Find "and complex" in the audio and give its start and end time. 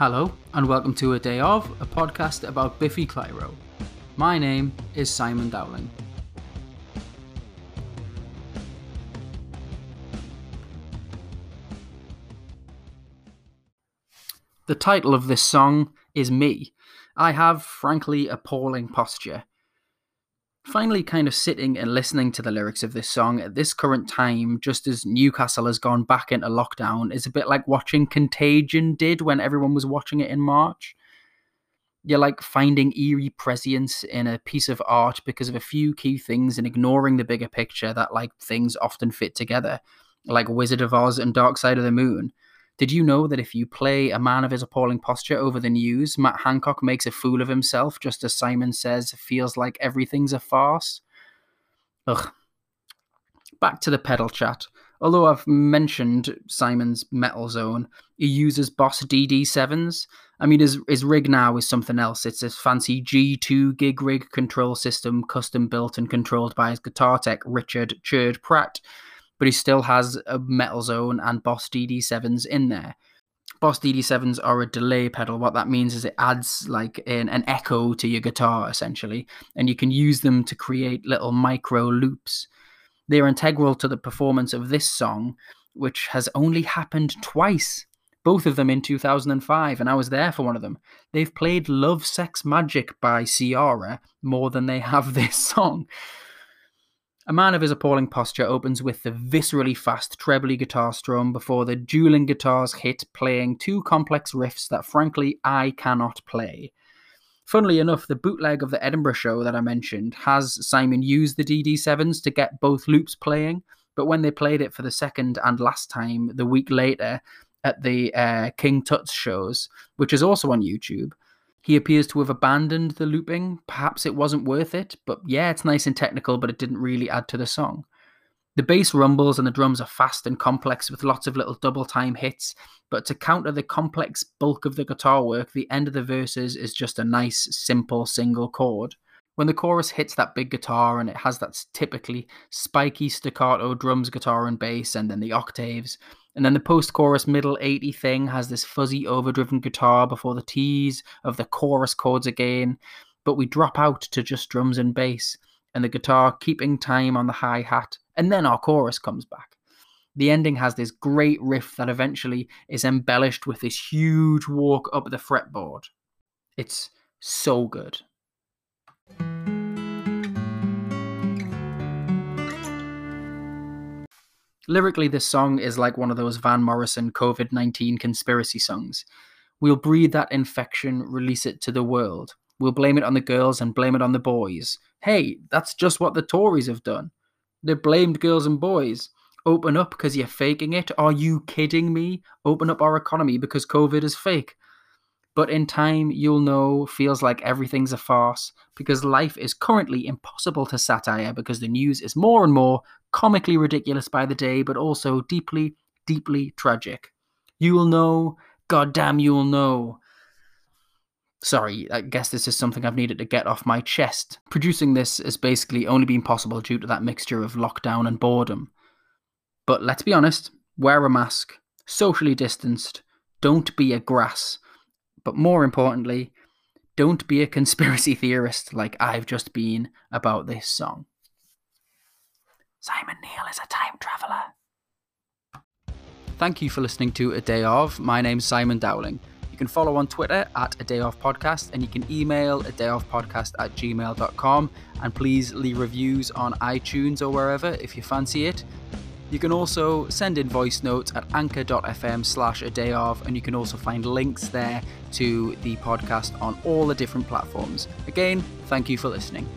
130.26-130.90